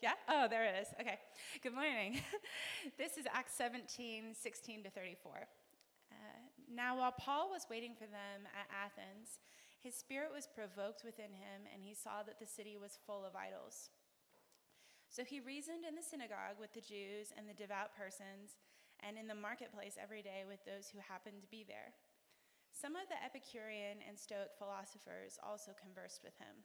[0.00, 0.16] Yeah?
[0.32, 0.88] Oh, there it is.
[0.96, 1.20] Okay.
[1.60, 2.24] Good morning.
[2.98, 5.44] this is Acts 17, 16 to 34.
[6.08, 6.16] Uh,
[6.72, 9.44] now, while Paul was waiting for them at Athens,
[9.76, 13.36] his spirit was provoked within him, and he saw that the city was full of
[13.36, 13.92] idols.
[15.12, 18.56] So he reasoned in the synagogue with the Jews and the devout persons,
[19.04, 21.92] and in the marketplace every day with those who happened to be there.
[22.72, 26.64] Some of the Epicurean and Stoic philosophers also conversed with him.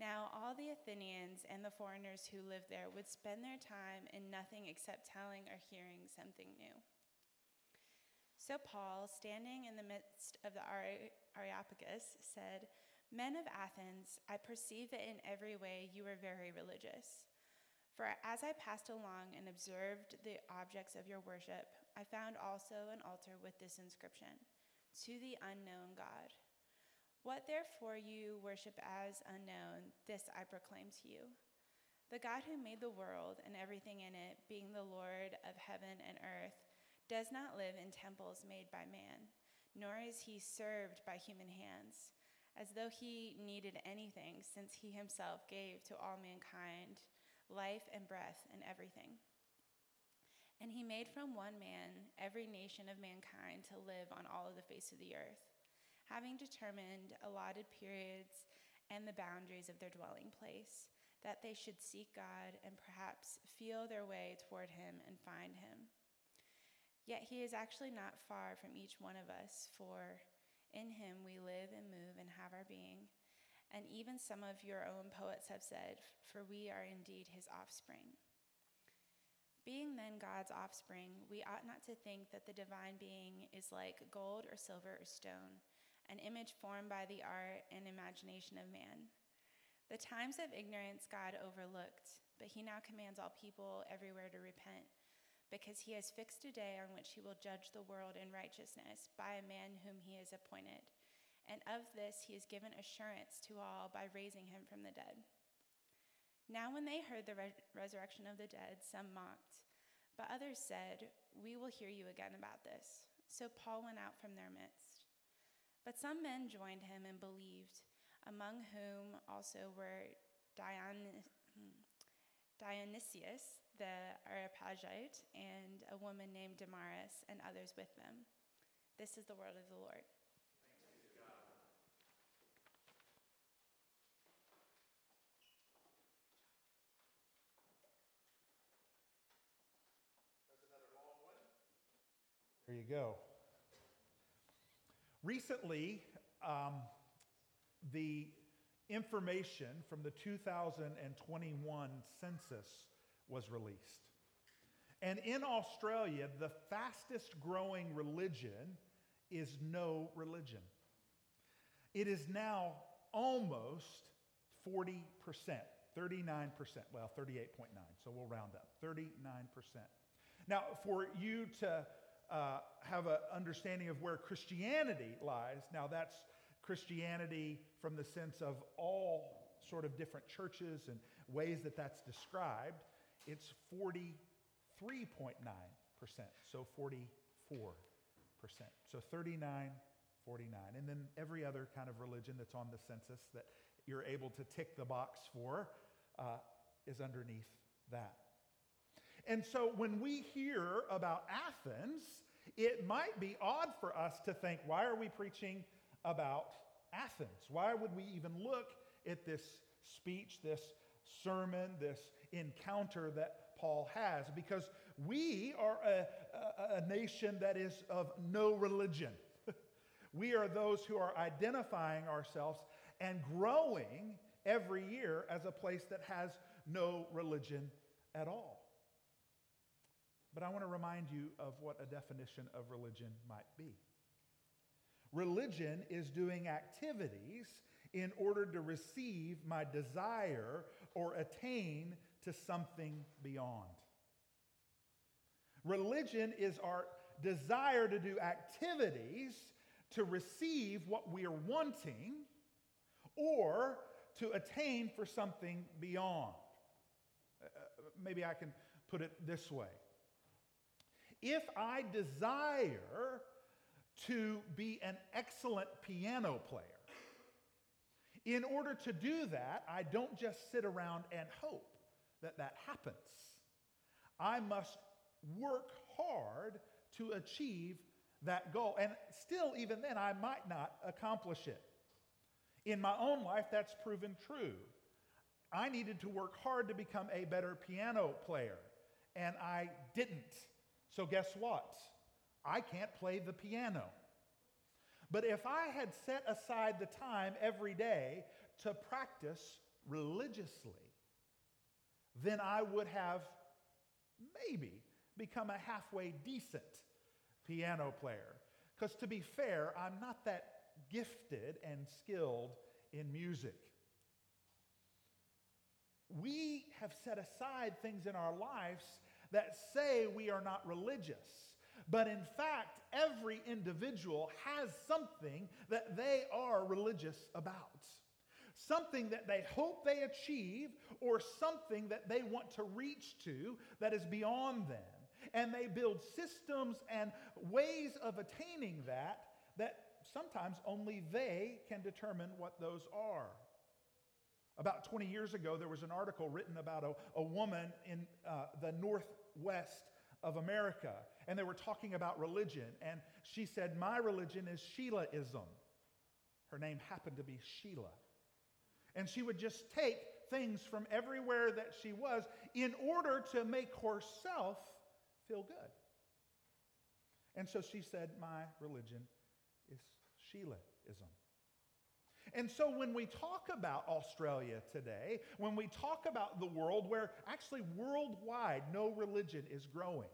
[0.00, 4.32] Now, all the Athenians and the foreigners who lived there would spend their time in
[4.32, 6.72] nothing except telling or hearing something new.
[8.40, 12.64] So, Paul, standing in the midst of the Areopagus, said,
[13.12, 17.28] Men of Athens, I perceive that in every way you are very religious.
[17.92, 22.88] For as I passed along and observed the objects of your worship, I found also
[22.88, 24.32] an altar with this inscription
[25.04, 26.32] To the unknown God.
[27.20, 31.28] What therefore you worship as unknown, this I proclaim to you.
[32.08, 36.00] The God who made the world and everything in it, being the Lord of heaven
[36.00, 36.56] and earth,
[37.12, 39.28] does not live in temples made by man,
[39.76, 42.08] nor is he served by human hands,
[42.56, 47.04] as though he needed anything, since he himself gave to all mankind
[47.52, 49.20] life and breath and everything.
[50.56, 54.56] And he made from one man every nation of mankind to live on all of
[54.56, 55.49] the face of the earth
[56.10, 58.50] having determined allotted periods
[58.90, 60.90] and the boundaries of their dwelling place,
[61.22, 65.86] that they should seek God and perhaps feel their way toward Him and find Him.
[67.06, 70.18] Yet He is actually not far from each one of us, for
[70.74, 73.06] in Him we live and move and have our being.
[73.70, 78.18] And even some of your own poets have said, For we are indeed His offspring.
[79.62, 84.02] Being then God's offspring, we ought not to think that the divine being is like
[84.10, 85.62] gold or silver or stone
[86.10, 89.08] an image formed by the art and imagination of man.
[89.86, 94.90] The times of ignorance God overlooked, but he now commands all people everywhere to repent,
[95.54, 99.10] because he has fixed a day on which he will judge the world in righteousness
[99.14, 100.82] by a man whom he has appointed.
[101.50, 105.18] And of this he has given assurance to all by raising him from the dead.
[106.46, 109.62] Now, when they heard the re- resurrection of the dead, some mocked,
[110.14, 113.04] but others said, We will hear you again about this.
[113.26, 114.79] So Paul went out from their midst.
[115.84, 117.82] But some men joined him and believed,
[118.28, 120.12] among whom also were
[120.56, 121.24] Dion-
[121.56, 121.80] hmm,
[122.60, 128.28] Dionysius the Areopagite and a woman named Damaris and others with them.
[128.98, 130.04] This is the word of the Lord.
[142.68, 143.29] There you go.
[145.22, 146.00] Recently,
[146.46, 146.74] um,
[147.92, 148.28] the
[148.88, 151.90] information from the 2021
[152.20, 152.66] census
[153.28, 154.04] was released.
[155.02, 158.76] And in Australia, the fastest growing religion
[159.30, 160.60] is no religion.
[161.94, 162.72] It is now
[163.12, 164.10] almost
[164.68, 165.02] 40%,
[165.98, 166.50] 39%,
[166.92, 167.46] well, 38.9,
[168.04, 168.96] so we'll round up, 39%.
[170.48, 171.86] Now, for you to
[172.30, 172.58] uh,
[172.88, 175.62] have an understanding of where Christianity lies.
[175.72, 176.16] Now, that's
[176.62, 180.98] Christianity from the sense of all sort of different churches and
[181.28, 182.82] ways that that's described.
[183.26, 184.14] It's 43.9%,
[186.50, 187.00] so 44%.
[188.90, 189.70] So 39,
[190.24, 190.60] 49.
[190.76, 193.44] And then every other kind of religion that's on the census that
[193.86, 195.68] you're able to tick the box for
[196.18, 196.38] uh,
[196.86, 197.48] is underneath
[197.90, 198.14] that.
[199.26, 202.02] And so when we hear about Athens,
[202.56, 205.64] it might be odd for us to think, why are we preaching
[206.04, 206.44] about
[206.92, 207.46] Athens?
[207.48, 208.66] Why would we even look
[209.08, 209.42] at this
[209.82, 210.60] speech, this
[211.22, 211.98] sermon, this
[212.32, 214.26] encounter that Paul has?
[214.34, 214.64] Because
[215.06, 216.06] we are a,
[216.76, 219.12] a, a nation that is of no religion.
[220.12, 222.60] we are those who are identifying ourselves
[223.00, 224.14] and growing
[224.46, 226.30] every year as a place that has
[226.66, 227.70] no religion
[228.14, 228.60] at all.
[230.34, 233.76] But I want to remind you of what a definition of religion might be.
[235.12, 237.46] Religion is doing activities
[237.92, 243.68] in order to receive my desire or attain to something beyond.
[245.64, 246.86] Religion is our
[247.22, 249.32] desire to do activities
[249.90, 252.14] to receive what we are wanting
[253.16, 253.78] or
[254.18, 256.34] to attain for something beyond.
[257.42, 258.52] Uh, uh, maybe I can
[258.90, 259.66] put it this way.
[261.22, 263.20] If I desire
[264.06, 266.64] to be an excellent piano player,
[268.24, 271.66] in order to do that, I don't just sit around and hope
[272.22, 272.96] that that happens.
[274.18, 274.78] I must
[275.38, 276.60] work hard
[276.98, 277.76] to achieve
[278.22, 278.76] that goal.
[278.78, 281.62] And still, even then, I might not accomplish it.
[282.66, 284.52] In my own life, that's proven true.
[285.52, 288.58] I needed to work hard to become a better piano player,
[289.16, 290.34] and I didn't.
[290.94, 291.80] So, guess what?
[292.44, 293.84] I can't play the piano.
[295.10, 298.24] But if I had set aside the time every day
[298.62, 299.58] to practice
[299.88, 300.72] religiously,
[302.22, 303.22] then I would have
[304.48, 304.82] maybe
[305.16, 306.62] become a halfway decent
[307.46, 308.36] piano player.
[308.78, 310.44] Because to be fair, I'm not that
[310.90, 312.56] gifted and skilled
[312.92, 313.54] in music.
[316.08, 318.84] We have set aside things in our lives
[319.32, 321.50] that say we are not religious.
[321.88, 327.54] But in fact, every individual has something that they are religious about.
[328.56, 330.68] Something that they hope they achieve,
[331.00, 335.00] or something that they want to reach to that is beyond them
[335.34, 337.12] and they build systems and
[337.50, 339.18] ways of attaining that
[339.56, 339.76] that
[340.12, 343.26] sometimes only they can determine what those are.
[344.58, 348.46] About 20 years ago, there was an article written about a, a woman in uh,
[348.60, 348.72] the
[349.36, 349.92] northwest
[350.22, 350.92] of America,
[351.28, 352.66] and they were talking about religion.
[352.82, 355.46] And she said, My religion is Sheilaism.
[356.50, 357.90] Her name happened to be Sheila.
[358.96, 359.98] And she would just take
[360.30, 362.24] things from everywhere that she was
[362.54, 364.58] in order to make herself
[365.28, 365.70] feel good.
[367.36, 369.02] And so she said, My religion
[369.72, 369.78] is
[370.32, 371.08] Sheilaism.
[372.32, 377.10] And so when we talk about Australia today, when we talk about the world where
[377.28, 380.08] actually worldwide no religion is growing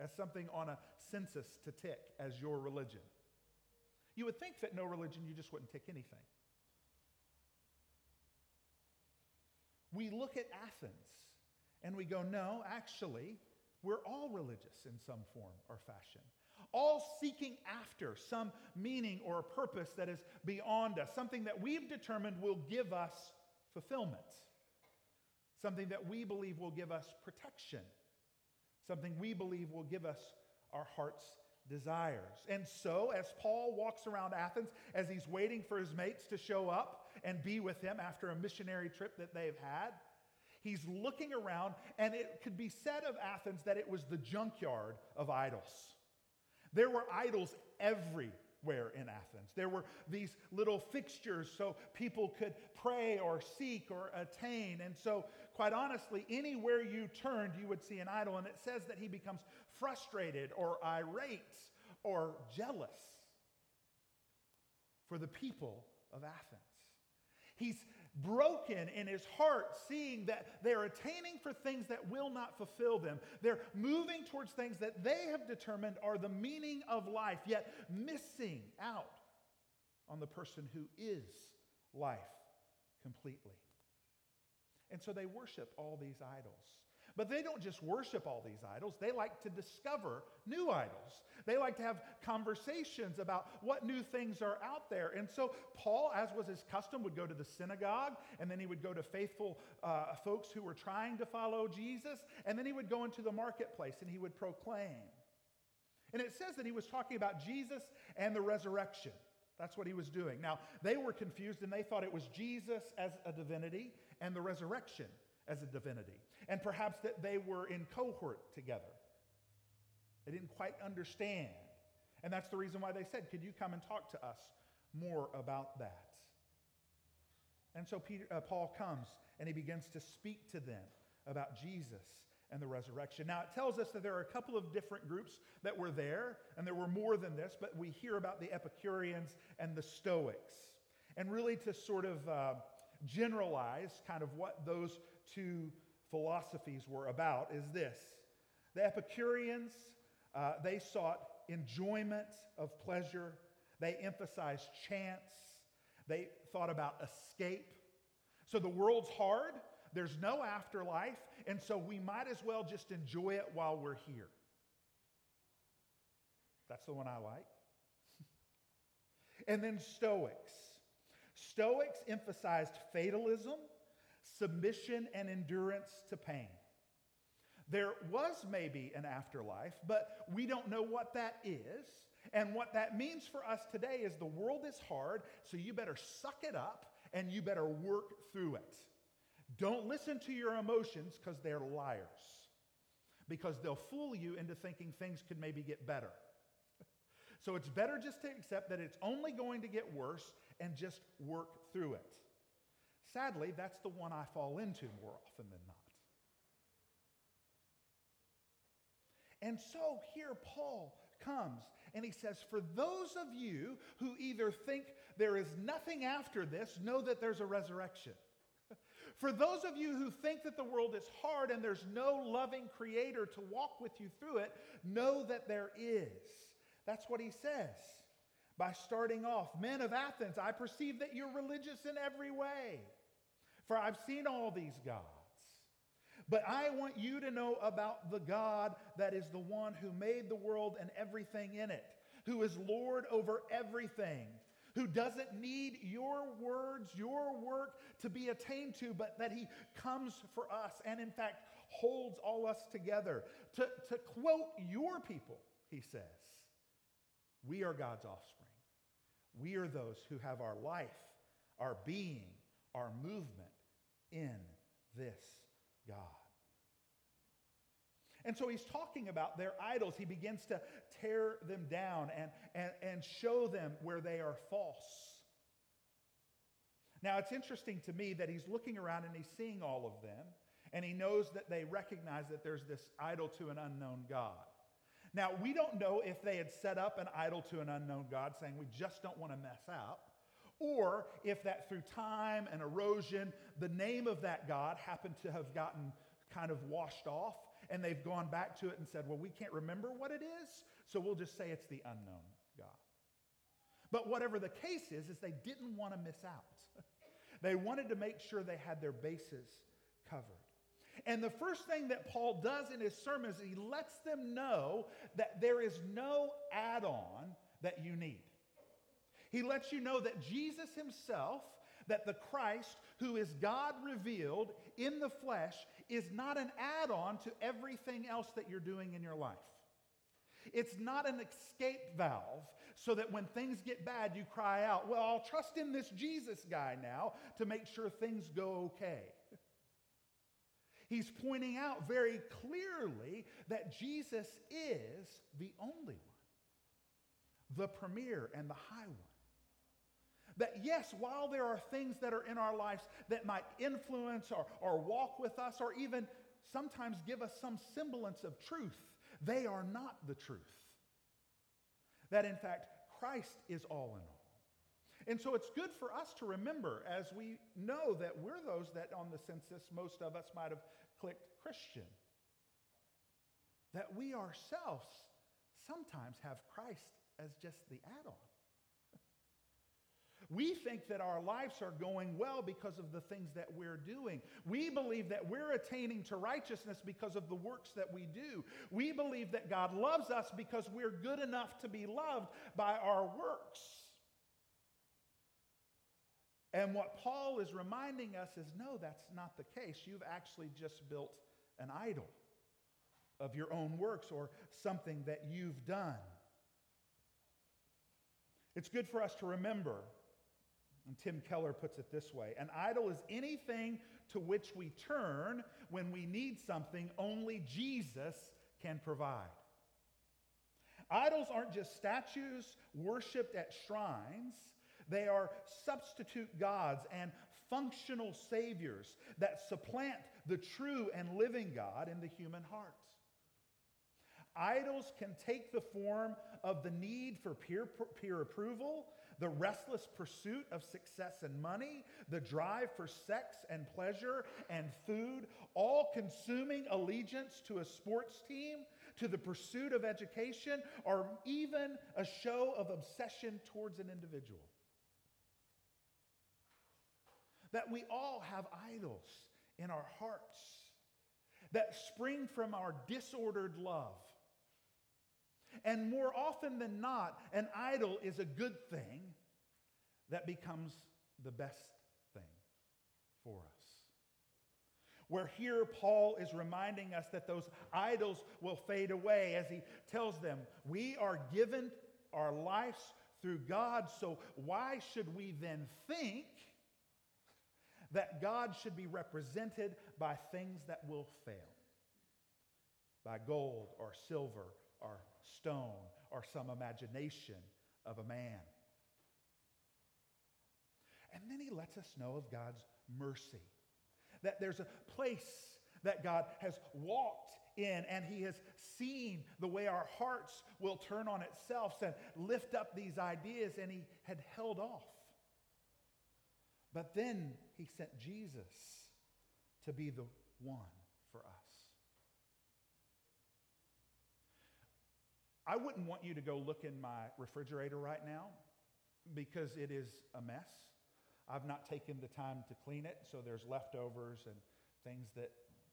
[0.00, 0.78] as something on a
[1.10, 3.00] census to tick as your religion,
[4.16, 6.18] you would think that no religion, you just wouldn't tick anything.
[9.92, 10.92] We look at Athens
[11.84, 13.36] and we go, no, actually,
[13.82, 16.22] we're all religious in some form or fashion,
[16.72, 21.88] all seeking after some meaning or a purpose that is beyond us, something that we've
[21.88, 23.32] determined will give us
[23.72, 24.20] fulfillment,
[25.62, 27.80] something that we believe will give us protection,
[28.86, 30.18] something we believe will give us
[30.72, 31.24] our heart's
[31.68, 32.44] desires.
[32.48, 36.68] And so, as Paul walks around Athens, as he's waiting for his mates to show
[36.68, 39.92] up and be with him after a missionary trip that they've had,
[40.60, 44.96] He's looking around, and it could be said of Athens that it was the junkyard
[45.16, 45.94] of idols.
[46.72, 49.50] There were idols everywhere in Athens.
[49.56, 54.80] There were these little fixtures so people could pray or seek or attain.
[54.84, 55.24] And so,
[55.54, 58.36] quite honestly, anywhere you turned, you would see an idol.
[58.36, 59.40] And it says that he becomes
[59.78, 61.40] frustrated or irate
[62.02, 62.90] or jealous
[65.08, 66.60] for the people of Athens.
[67.56, 67.76] He's
[68.22, 73.18] broken in his heart, seeing that they're attaining for things that will not fulfill them.
[73.42, 78.62] They're moving towards things that they have determined are the meaning of life, yet missing
[78.80, 79.10] out
[80.08, 81.24] on the person who is
[81.94, 82.18] life
[83.02, 83.52] completely.
[84.90, 86.64] And so they worship all these idols.
[87.18, 91.24] But they don't just worship all these idols, they like to discover new idols.
[91.46, 95.10] They like to have conversations about what new things are out there.
[95.16, 98.66] And so Paul, as was his custom, would go to the synagogue, and then he
[98.66, 102.72] would go to faithful uh, folks who were trying to follow Jesus, and then he
[102.72, 105.02] would go into the marketplace and he would proclaim.
[106.12, 107.82] And it says that he was talking about Jesus
[108.16, 109.12] and the resurrection.
[109.58, 110.40] That's what he was doing.
[110.40, 114.40] Now, they were confused and they thought it was Jesus as a divinity and the
[114.40, 115.06] resurrection
[115.48, 118.92] as a divinity and perhaps that they were in cohort together.
[120.26, 121.48] They didn't quite understand.
[122.24, 124.38] And that's the reason why they said, Could you come and talk to us
[124.98, 126.02] more about that?
[127.74, 130.82] And so Peter, uh, Paul comes and he begins to speak to them
[131.26, 132.02] about Jesus
[132.50, 133.26] and the resurrection.
[133.26, 136.38] Now, it tells us that there are a couple of different groups that were there,
[136.56, 140.54] and there were more than this, but we hear about the Epicureans and the Stoics.
[141.16, 142.54] And really, to sort of uh,
[143.04, 144.98] generalize kind of what those
[145.34, 145.70] two
[146.10, 147.96] philosophies were about is this
[148.74, 149.72] the Epicureans,
[150.34, 151.18] uh, they sought
[151.48, 153.32] enjoyment of pleasure,
[153.80, 155.32] they emphasized chance,
[156.06, 157.66] they thought about escape.
[158.46, 159.54] So the world's hard,
[159.94, 164.28] there's no afterlife, and so we might as well just enjoy it while we're here.
[166.68, 167.46] That's the one I like.
[169.48, 170.52] and then Stoics.
[171.34, 173.54] Stoics emphasized fatalism,
[174.38, 176.48] submission, and endurance to pain.
[177.70, 181.86] There was maybe an afterlife, but we don't know what that is.
[182.32, 185.96] And what that means for us today is the world is hard, so you better
[186.20, 188.74] suck it up and you better work through it.
[189.58, 192.02] Don't listen to your emotions because they're liars,
[193.28, 196.10] because they'll fool you into thinking things could maybe get better.
[197.44, 201.00] So it's better just to accept that it's only going to get worse and just
[201.18, 202.06] work through it.
[203.12, 205.76] Sadly, that's the one I fall into more often than not.
[209.40, 211.62] And so here Paul comes
[211.94, 214.84] and he says, For those of you who either think
[215.16, 218.12] there is nothing after this, know that there's a resurrection.
[219.18, 222.68] For those of you who think that the world is hard and there's no loving
[222.76, 224.52] creator to walk with you through it,
[224.84, 226.08] know that there is.
[226.86, 227.76] That's what he says
[228.58, 232.80] by starting off Men of Athens, I perceive that you're religious in every way,
[233.66, 235.04] for I've seen all these gods.
[236.28, 240.28] But I want you to know about the God that is the one who made
[240.28, 241.84] the world and everything in it,
[242.26, 244.26] who is Lord over everything,
[244.74, 250.12] who doesn't need your words, your work to be attained to, but that he comes
[250.34, 253.22] for us and, in fact, holds all us together.
[253.56, 255.38] To, to quote your people,
[255.70, 256.02] he says,
[257.46, 258.37] we are God's offspring.
[259.40, 260.86] We are those who have our life,
[261.58, 262.24] our being,
[262.74, 263.50] our movement
[264.10, 264.36] in
[264.96, 265.18] this
[265.86, 265.96] God.
[268.24, 269.94] And so he's talking about their idols.
[269.96, 270.60] He begins to
[271.00, 274.76] tear them down and, and, and show them where they are false.
[277.02, 280.26] Now, it's interesting to me that he's looking around and he's seeing all of them,
[280.72, 284.32] and he knows that they recognize that there's this idol to an unknown God.
[285.18, 288.34] Now, we don't know if they had set up an idol to an unknown God,
[288.40, 290.10] saying, We just don't want to mess up,
[290.60, 295.52] or if that through time and erosion, the name of that God happened to have
[295.52, 295.92] gotten
[296.32, 297.34] kind of washed off,
[297.68, 300.62] and they've gone back to it and said, Well, we can't remember what it is,
[300.86, 302.22] so we'll just say it's the unknown
[302.56, 302.68] God.
[303.90, 306.44] But whatever the case is, is they didn't want to miss out.
[307.42, 309.48] they wanted to make sure they had their bases
[310.08, 310.22] covered.
[311.06, 314.86] And the first thing that Paul does in his sermon is he lets them know
[315.16, 318.22] that there is no add on that you need.
[319.30, 321.42] He lets you know that Jesus himself,
[321.88, 325.54] that the Christ, who is God revealed in the flesh,
[325.88, 326.50] is not an
[326.82, 329.36] add on to everything else that you're doing in your life.
[330.52, 335.02] It's not an escape valve so that when things get bad, you cry out, Well,
[335.02, 339.02] I'll trust in this Jesus guy now to make sure things go okay.
[340.88, 348.54] He's pointing out very clearly that Jesus is the only one, the premier and the
[348.54, 348.96] high one.
[350.38, 354.46] That yes, while there are things that are in our lives that might influence or,
[354.60, 356.06] or walk with us or even
[356.52, 358.78] sometimes give us some semblance of truth,
[359.20, 360.38] they are not the truth.
[362.10, 362.68] That in fact,
[362.98, 364.17] Christ is all in all.
[365.08, 368.90] And so it's good for us to remember as we know that we're those that
[368.94, 370.60] on the census, most of us might have
[371.00, 371.88] clicked Christian.
[373.72, 374.86] That we ourselves
[375.66, 378.12] sometimes have Christ as just the add on.
[380.30, 384.20] We think that our lives are going well because of the things that we're doing.
[384.44, 388.44] We believe that we're attaining to righteousness because of the works that we do.
[388.70, 393.04] We believe that God loves us because we're good enough to be loved by our
[393.04, 393.60] works.
[396.54, 399.80] And what Paul is reminding us is no, that's not the case.
[399.84, 401.12] You've actually just built
[401.58, 402.08] an idol
[403.20, 404.30] of your own works or
[404.62, 405.94] something that you've done.
[408.56, 409.76] It's good for us to remember,
[410.86, 413.78] and Tim Keller puts it this way an idol is anything
[414.12, 418.16] to which we turn when we need something only Jesus
[418.62, 419.28] can provide.
[420.90, 424.34] Idols aren't just statues worshiped at shrines.
[424.88, 425.30] They are
[425.64, 427.10] substitute gods and
[427.50, 428.86] functional saviors
[429.18, 432.74] that supplant the true and living God in the human heart.
[434.36, 436.14] Idols can take the form
[436.44, 437.66] of the need for peer,
[438.00, 438.86] peer approval,
[439.18, 445.26] the restless pursuit of success and money, the drive for sex and pleasure and food,
[445.54, 448.58] all consuming allegiance to a sports team,
[448.98, 454.40] to the pursuit of education, or even a show of obsession towards an individual
[457.52, 459.08] that we all have idols
[459.58, 460.38] in our hearts
[461.52, 463.96] that spring from our disordered love.
[465.64, 469.00] And more often than not, an idol is a good thing
[470.10, 470.74] that becomes
[471.24, 471.64] the best
[472.14, 472.22] thing
[473.24, 473.64] for us.
[475.08, 480.20] Where here Paul is reminding us that those idols will fade away as he tells
[480.20, 481.70] them, We are given
[482.12, 482.78] our lives
[483.22, 486.26] through God, so why should we then think
[487.92, 491.34] that God should be represented by things that will fail?
[493.04, 494.46] By gold or silver
[494.80, 494.98] or
[495.38, 497.36] stone or some imagination
[497.86, 498.40] of a man.
[501.14, 502.60] And then he lets us know of God's
[502.98, 503.40] mercy
[504.22, 508.40] that there's a place that God has walked in and he has
[508.78, 513.70] seen the way our hearts will turn on itself and lift up these ideas and
[513.70, 514.82] he had held off.
[516.74, 518.52] But then he sent Jesus
[519.64, 520.04] to be the
[520.40, 520.58] one
[521.10, 521.48] for us.
[525.46, 528.26] I wouldn't want you to go look in my refrigerator right now
[529.14, 530.48] because it is a mess.
[531.30, 534.34] I've not taken the time to clean it, so there's leftovers and
[534.84, 535.30] things that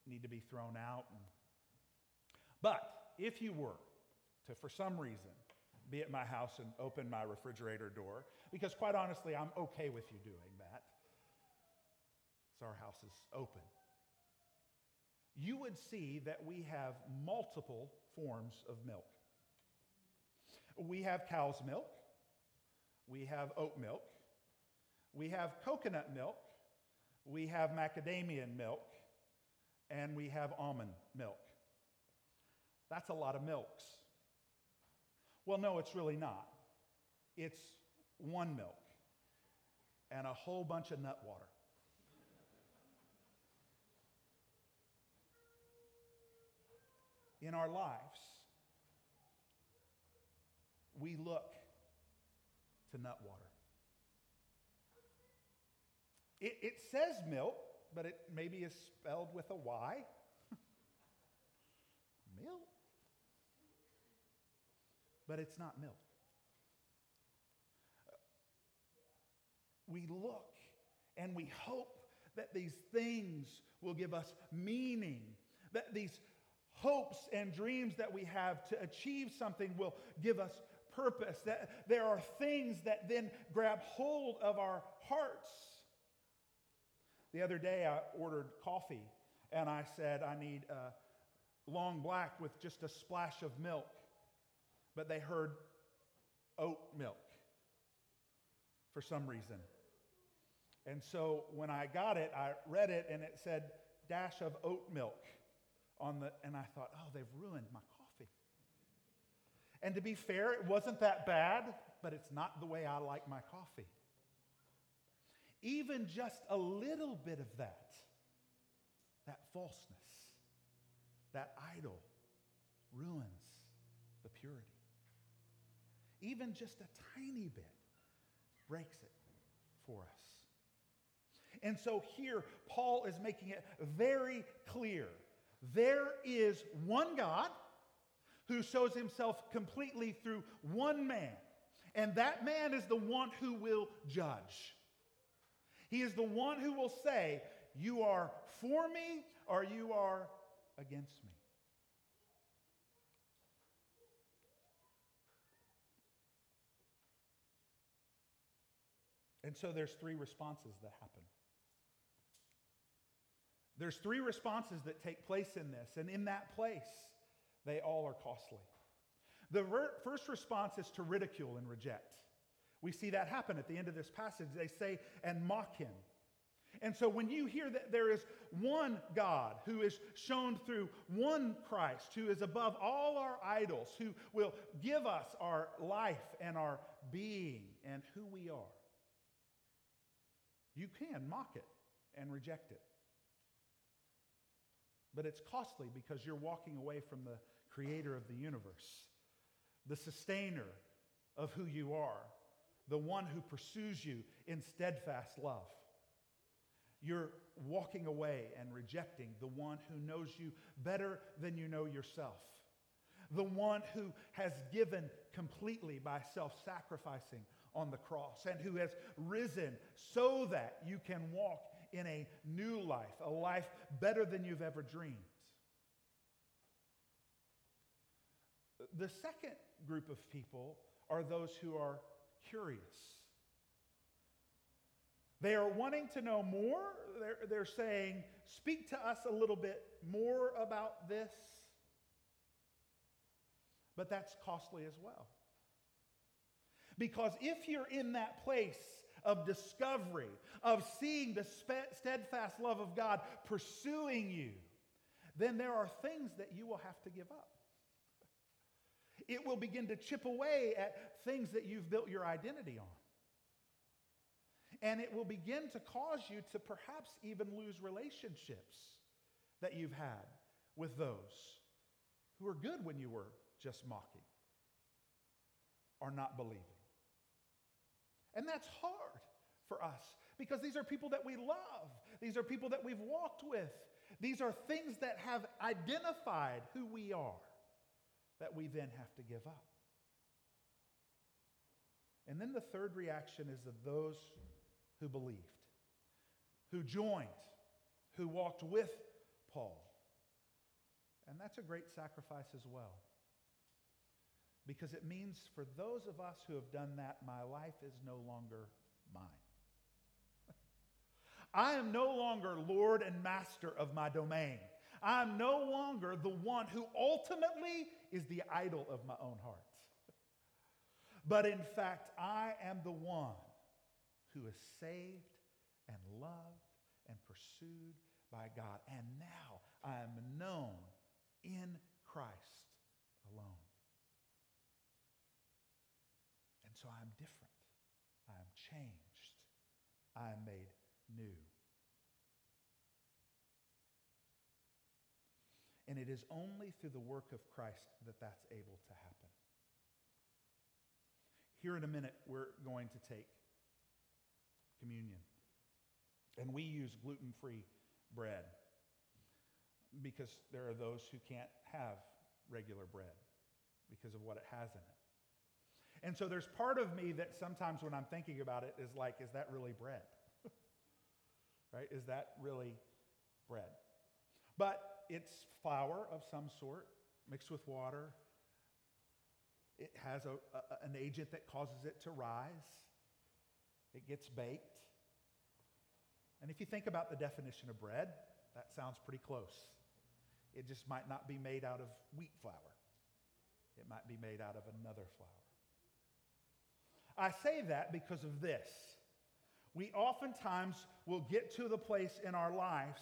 [0.07, 1.05] need to be thrown out.
[2.61, 3.79] But if you were
[4.47, 5.31] to, for some reason,
[5.89, 10.05] be at my house and open my refrigerator door, because quite honestly, I'm okay with
[10.11, 10.54] you doing
[12.59, 13.61] so our house is open,
[15.35, 16.93] you would see that we have
[17.25, 19.05] multiple forms of milk.
[20.77, 21.85] We have cow's milk,
[23.07, 24.01] we have oat milk,
[25.13, 26.35] we have coconut milk,
[27.25, 28.81] we have macadamia milk,
[29.89, 31.37] and we have almond milk.
[32.89, 33.83] That's a lot of milks.
[35.45, 36.45] Well, no, it's really not.
[37.37, 37.59] It's
[38.17, 38.75] one milk
[40.11, 41.45] and a whole bunch of nut water.
[47.45, 48.19] In our lives,
[50.99, 51.43] we look
[52.91, 53.43] to nut water.
[56.41, 57.53] It, it says milk,
[57.93, 59.97] but it maybe is spelled with a Y.
[62.43, 62.67] milk.
[65.27, 65.93] But it's not milk.
[69.85, 70.49] We look
[71.15, 71.93] and we hope
[72.35, 73.47] that these things
[73.81, 75.21] will give us meaning,
[75.73, 76.19] that these
[76.75, 80.51] hopes and dreams that we have to achieve something will give us
[80.95, 85.51] purpose, that there are things that then grab hold of our hearts
[87.35, 89.03] the other day, I ordered coffee
[89.51, 93.87] and I said, I need a long black with just a splash of milk.
[94.95, 95.51] But they heard
[96.57, 97.17] oat milk
[98.93, 99.57] for some reason.
[100.85, 103.63] And so when I got it, I read it and it said
[104.07, 105.19] dash of oat milk
[105.99, 108.29] on the, and I thought, oh, they've ruined my coffee.
[109.81, 111.63] And to be fair, it wasn't that bad,
[112.01, 113.87] but it's not the way I like my coffee.
[115.61, 117.95] Even just a little bit of that,
[119.25, 119.95] that falseness,
[121.33, 121.99] that idol,
[122.93, 123.23] ruins
[124.23, 124.61] the purity.
[126.21, 127.65] Even just a tiny bit
[128.67, 129.11] breaks it
[129.85, 130.25] for us.
[131.63, 133.63] And so here, Paul is making it
[133.97, 135.07] very clear
[135.73, 137.49] there is one God
[138.47, 141.31] who shows himself completely through one man,
[141.95, 144.75] and that man is the one who will judge.
[145.89, 147.41] He is the one who will say,
[147.75, 150.27] You are for me or you are
[150.77, 151.29] against me.
[159.43, 161.21] And so there's three responses that happen.
[163.77, 166.85] There's three responses that take place in this, and in that place,
[167.65, 168.59] they all are costly.
[169.51, 169.65] The
[170.03, 172.19] first response is to ridicule and reject.
[172.81, 174.47] We see that happen at the end of this passage.
[174.55, 175.89] They say, and mock him.
[176.81, 178.25] And so when you hear that there is
[178.59, 184.09] one God who is shown through one Christ, who is above all our idols, who
[184.33, 186.79] will give us our life and our
[187.11, 188.73] being and who we are,
[190.75, 191.65] you can mock it
[192.19, 192.81] and reject it.
[195.15, 197.37] But it's costly because you're walking away from the
[197.69, 199.07] creator of the universe,
[199.87, 200.67] the sustainer
[201.37, 202.25] of who you are,
[202.89, 205.67] the one who pursues you in steadfast love.
[207.01, 210.51] You're walking away and rejecting the one who knows you
[210.83, 212.37] better than you know yourself.
[213.31, 217.39] The one who has given completely by self sacrificing
[217.73, 219.75] on the cross and who has risen
[220.13, 221.59] so that you can walk
[221.95, 223.65] in a new life, a life
[224.01, 225.15] better than you've ever dreamed.
[228.97, 229.55] The second
[229.87, 230.77] group of people
[231.09, 231.99] are those who are
[232.49, 232.79] curious.
[235.41, 236.81] They are wanting to know more.
[237.19, 241.31] They're, they're saying, Speak to us a little bit more about this.
[243.97, 245.27] But that's costly as well.
[246.97, 248.77] Because if you're in that place
[249.25, 250.29] of discovery,
[250.63, 251.45] of seeing the
[251.93, 254.51] steadfast love of God pursuing you,
[255.37, 257.49] then there are things that you will have to give up.
[259.27, 262.87] It will begin to chip away at things that you've built your identity on.
[264.81, 268.75] And it will begin to cause you to perhaps even lose relationships
[269.61, 270.27] that you've had
[270.75, 271.33] with those
[272.37, 273.27] who were good when you were
[273.63, 274.21] just mocking
[276.01, 276.59] or not believing.
[278.35, 279.21] And that's hard
[279.67, 280.03] for us
[280.37, 281.89] because these are people that we love,
[282.21, 283.69] these are people that we've walked with,
[284.21, 287.39] these are things that have identified who we are
[288.39, 289.63] that we then have to give up.
[292.27, 294.15] And then the third reaction is of those
[294.99, 295.39] who believed,
[296.71, 297.27] who joined,
[298.17, 298.89] who walked with
[299.53, 299.81] Paul.
[301.29, 302.99] And that's a great sacrifice as well.
[304.67, 308.17] Because it means for those of us who have done that, my life is no
[308.27, 308.67] longer
[309.13, 309.23] mine.
[311.53, 314.57] I am no longer Lord and master of my domain.
[315.03, 319.59] I am no longer the one who ultimately is the idol of my own heart.
[321.27, 323.33] But in fact, I am the one
[324.33, 325.37] who is saved
[325.87, 326.65] and loved
[327.07, 327.95] and pursued
[328.31, 328.79] by God.
[328.89, 330.75] And now I am known
[331.43, 332.69] in Christ
[333.31, 333.65] alone.
[336.75, 337.55] And so I'm different.
[338.27, 339.31] I am changed.
[340.11, 340.75] I am made
[341.15, 341.39] new.
[345.87, 349.29] And it is only through the work of Christ that that's able to happen.
[351.61, 353.27] Here in a minute, we're going to take
[354.81, 355.23] communion.
[356.37, 357.63] And we use gluten free
[358.13, 358.43] bread
[360.01, 361.95] because there are those who can't have
[362.51, 363.15] regular bread
[363.89, 365.04] because of what it has in it.
[366.05, 369.15] And so there's part of me that sometimes when I'm thinking about it is like,
[369.19, 370.03] is that really bread?
[371.73, 371.87] right?
[371.91, 372.73] Is that really
[373.49, 373.73] bread?
[374.55, 376.85] But it's flour of some sort
[377.29, 378.09] mixed with water.
[379.79, 382.69] It has a, a, an agent that causes it to rise.
[383.95, 384.77] It gets baked.
[386.39, 388.09] And if you think about the definition of bread,
[388.53, 389.53] that sounds pretty close.
[390.53, 392.53] It just might not be made out of wheat flour,
[393.75, 395.44] it might be made out of another flour.
[397.17, 398.67] I say that because of this.
[399.73, 400.75] We oftentimes
[401.05, 403.01] will get to the place in our lives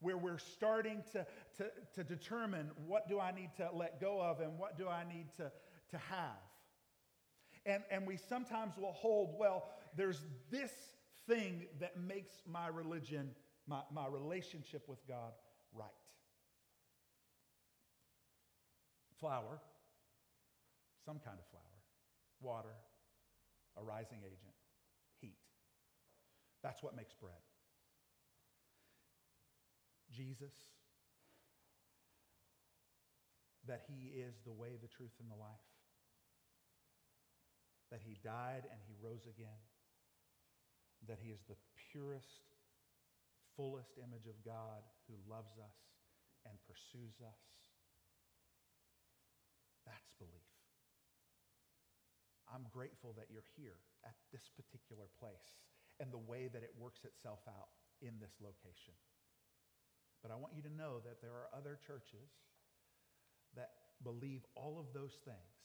[0.00, 4.40] where we're starting to, to, to determine what do I need to let go of
[4.40, 5.50] and what do I need to,
[5.90, 6.40] to have.
[7.64, 10.20] And, and we sometimes will hold, well, there's
[10.50, 10.72] this
[11.28, 13.30] thing that makes my religion,
[13.68, 15.32] my, my relationship with God
[15.72, 15.88] right.
[19.20, 19.60] Flour,
[21.06, 21.62] some kind of flour,
[22.40, 22.74] water,
[23.78, 24.56] a rising agent,
[25.20, 25.38] heat.
[26.62, 27.40] That's what makes bread.
[30.12, 30.52] Jesus,
[33.66, 35.66] that he is the way, the truth, and the life,
[37.90, 39.62] that he died and he rose again,
[41.08, 41.56] that he is the
[41.90, 42.52] purest,
[43.56, 45.76] fullest image of God who loves us
[46.44, 47.42] and pursues us.
[49.86, 50.51] That's belief.
[52.52, 55.56] I'm grateful that you're here at this particular place
[55.96, 57.72] and the way that it works itself out
[58.04, 58.92] in this location.
[60.20, 62.28] But I want you to know that there are other churches
[63.56, 65.56] that believe all of those things,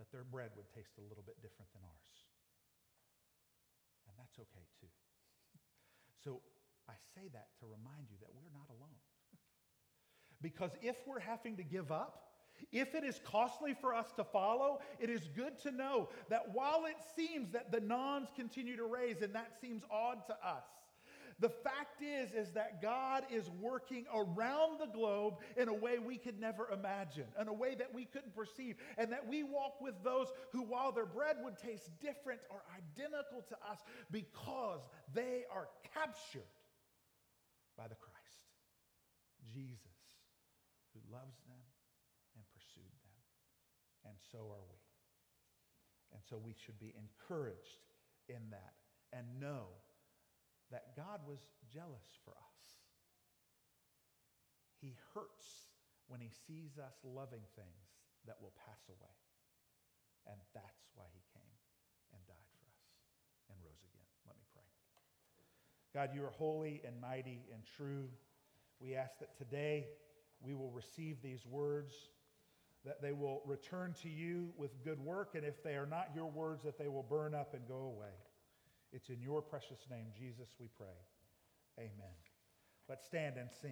[0.00, 2.16] but their bread would taste a little bit different than ours.
[4.08, 4.90] And that's okay too.
[6.24, 6.42] So
[6.90, 8.98] I say that to remind you that we're not alone.
[10.42, 12.27] because if we're having to give up,
[12.72, 16.84] if it is costly for us to follow, it is good to know that while
[16.86, 20.64] it seems that the nons continue to raise and that seems odd to us,
[21.40, 26.16] the fact is, is that God is working around the globe in a way we
[26.16, 29.94] could never imagine, in a way that we couldn't perceive, and that we walk with
[30.02, 33.78] those who, while their bread would taste different, are identical to us
[34.10, 34.80] because
[35.14, 36.42] they are captured
[37.76, 38.18] by the Christ,
[39.54, 39.78] Jesus,
[40.92, 41.62] who loves them
[42.38, 43.18] and pursued them.
[44.06, 44.78] And so are we.
[46.14, 47.82] And so we should be encouraged
[48.30, 48.78] in that
[49.10, 49.74] and know
[50.70, 52.62] that God was jealous for us.
[54.80, 55.74] He hurts
[56.06, 57.90] when he sees us loving things
[58.30, 59.18] that will pass away.
[60.30, 61.56] And that's why he came
[62.14, 62.84] and died for us
[63.50, 64.06] and rose again.
[64.28, 64.68] Let me pray.
[65.96, 68.08] God, you are holy and mighty and true.
[68.78, 69.88] We ask that today
[70.40, 71.92] we will receive these words,
[72.88, 76.26] that they will return to you with good work, and if they are not your
[76.26, 78.16] words, that they will burn up and go away.
[78.92, 80.86] It's in your precious name, Jesus, we pray.
[81.78, 82.16] Amen.
[82.88, 83.66] Let's stand and sing.